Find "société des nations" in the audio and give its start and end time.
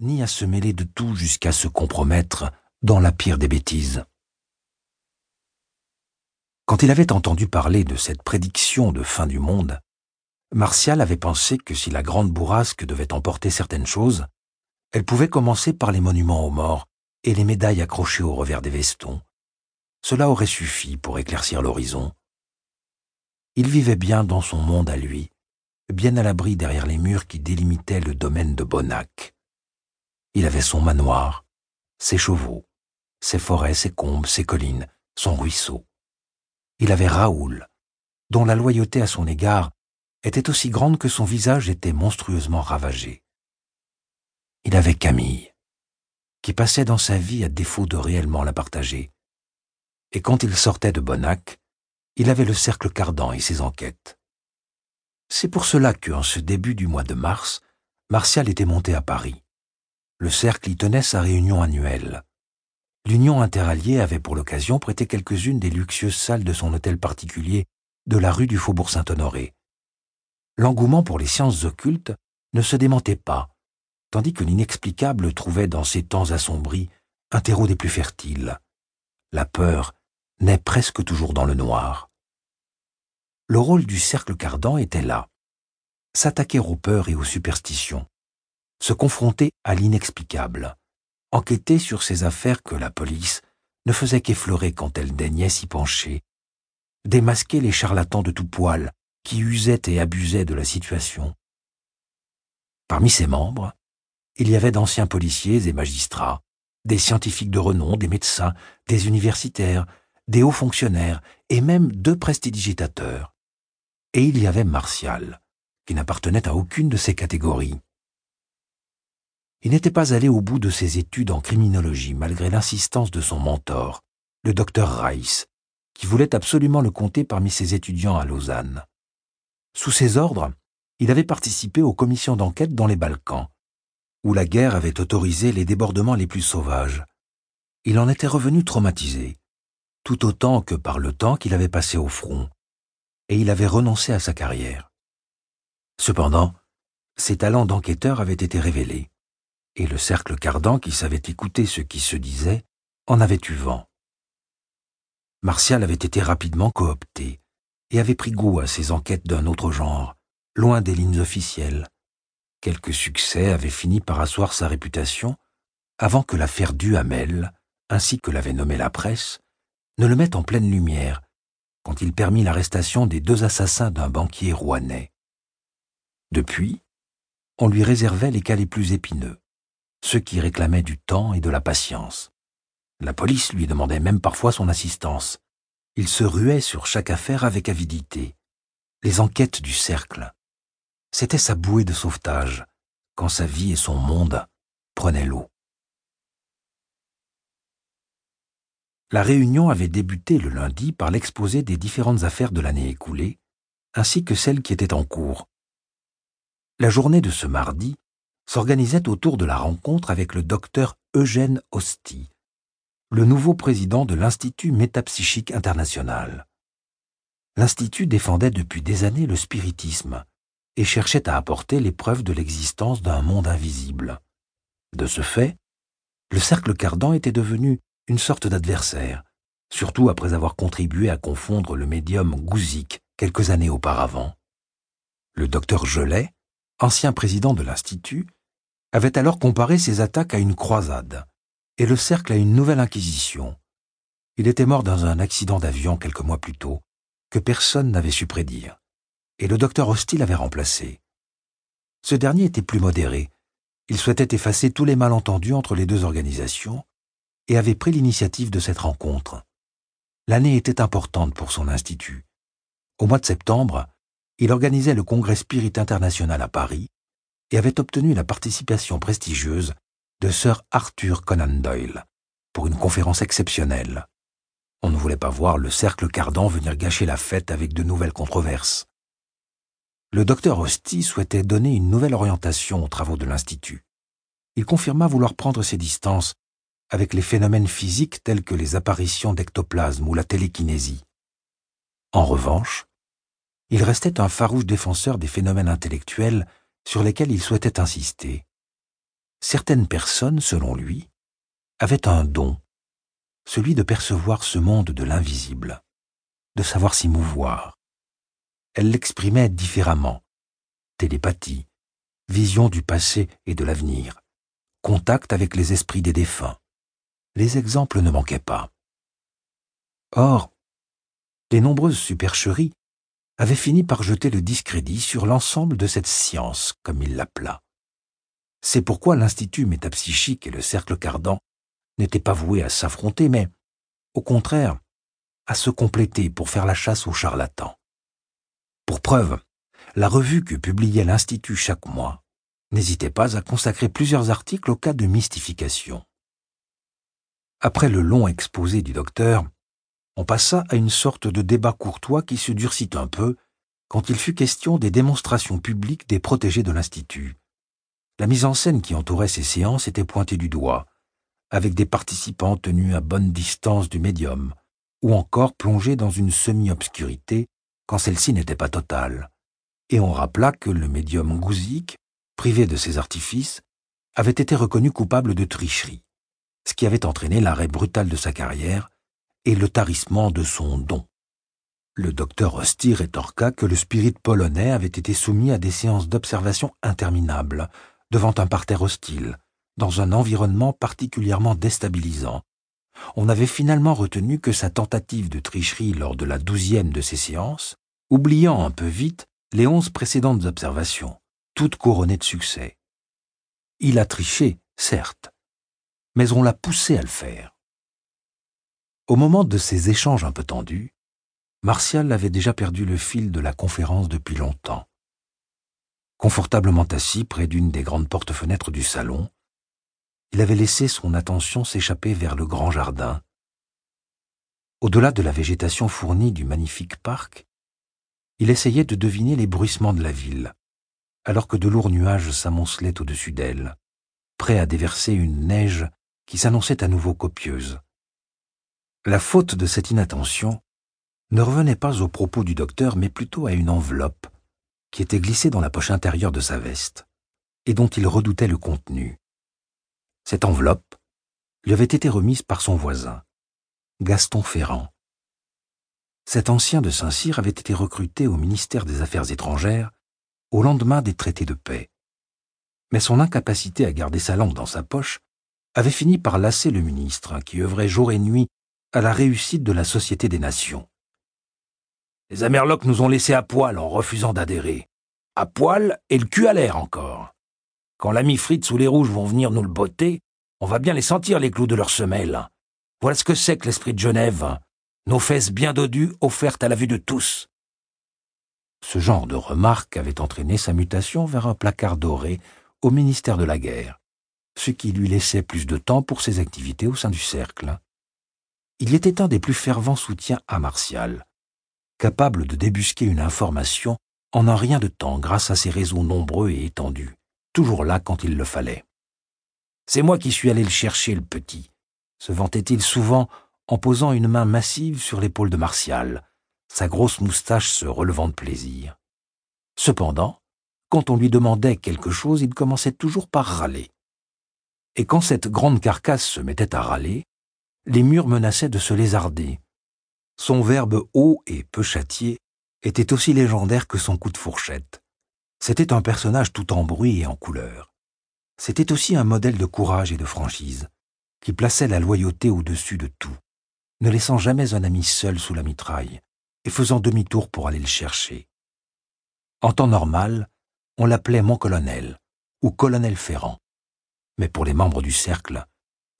469.84-470.88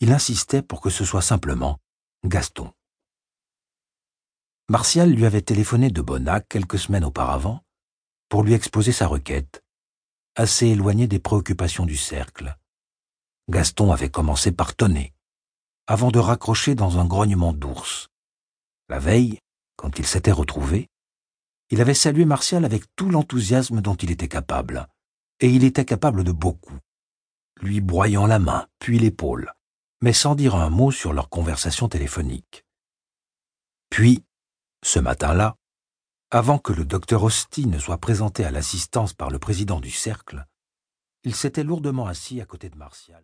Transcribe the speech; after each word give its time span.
il 0.01 0.13
insistait 0.13 0.63
pour 0.63 0.81
que 0.81 0.91
ce 0.91 1.05
soit 1.05 1.23
simplement 1.23 1.79
Gaston. 2.25 2.73
Martial 4.69 5.11
lui 5.11 5.25
avait 5.25 5.43
téléphoné 5.43 5.91
de 5.91 6.03
Bonnac 6.03 6.47
quelques 6.49 6.79
semaines 6.79 7.05
auparavant 7.05 7.65
pour 8.29 8.43
lui 8.43 8.53
exposer 8.53 8.93
sa 8.93 9.07
requête, 9.07 9.65
assez 10.37 10.67
éloignée 10.69 11.07
des 11.07 11.19
préoccupations 11.19 11.87
du 11.87 11.97
cercle. 11.97 12.57
Gaston 13.49 13.93
avait 13.93 14.11
commencé 14.11 14.53
par 14.53 14.77
tonner, 14.77 15.15
avant 15.87 16.11
de 16.11 16.19
raccrocher 16.19 16.75
dans 16.75 16.99
un 16.99 17.07
grognement 17.07 17.55
d'ours. 17.55 18.09
La 18.91 18.99
veille, 18.99 19.39
quand 19.77 19.99
il 19.99 20.07
s'était 20.07 20.33
retrouvé, 20.33 20.91
il 21.71 21.81
avait 21.81 21.95
salué 21.95 22.25
Martial 22.25 22.65
avec 22.65 22.85
tout 22.95 23.09
l'enthousiasme 23.09 23.81
dont 23.81 23.95
il 23.97 24.11
était 24.11 24.29
capable, 24.29 24.87
et 25.41 25.49
il 25.49 25.65
était 25.65 25.85
capable 25.85 26.25
de 26.25 26.33
beaucoup, 26.33 26.79
lui 27.63 27.81
broyant 27.81 28.27
la 28.27 28.39
main, 28.39 28.67
puis 28.79 28.99
l'épaule, 28.99 29.53
mais 30.01 30.13
sans 30.13 30.35
dire 30.35 30.55
un 30.55 30.71
mot 30.71 30.91
sur 30.91 31.13
leur 31.13 31.29
conversation 31.29 31.89
téléphonique. 31.89 32.65
Puis, 33.91 34.25
ce 34.85 34.99
matin-là, 34.99 35.57
avant 36.31 36.59
que 36.59 36.73
le 36.73 36.85
docteur 36.85 37.23
Hosty 37.25 37.67
ne 37.67 37.79
soit 37.79 37.99
présenté 37.99 38.45
à 38.45 38.51
l'assistance 38.51 39.15
par 39.15 39.31
le 39.31 39.39
président 39.39 39.81
du 39.81 39.91
cercle, 39.91 40.47
Il 41.25 41.35
s'était 41.35 41.65
lourdement 41.65 42.07
assis 42.07 42.41
à 42.41 42.47
côté 42.47 42.71
de 42.71 42.77
Martial. 42.77 43.17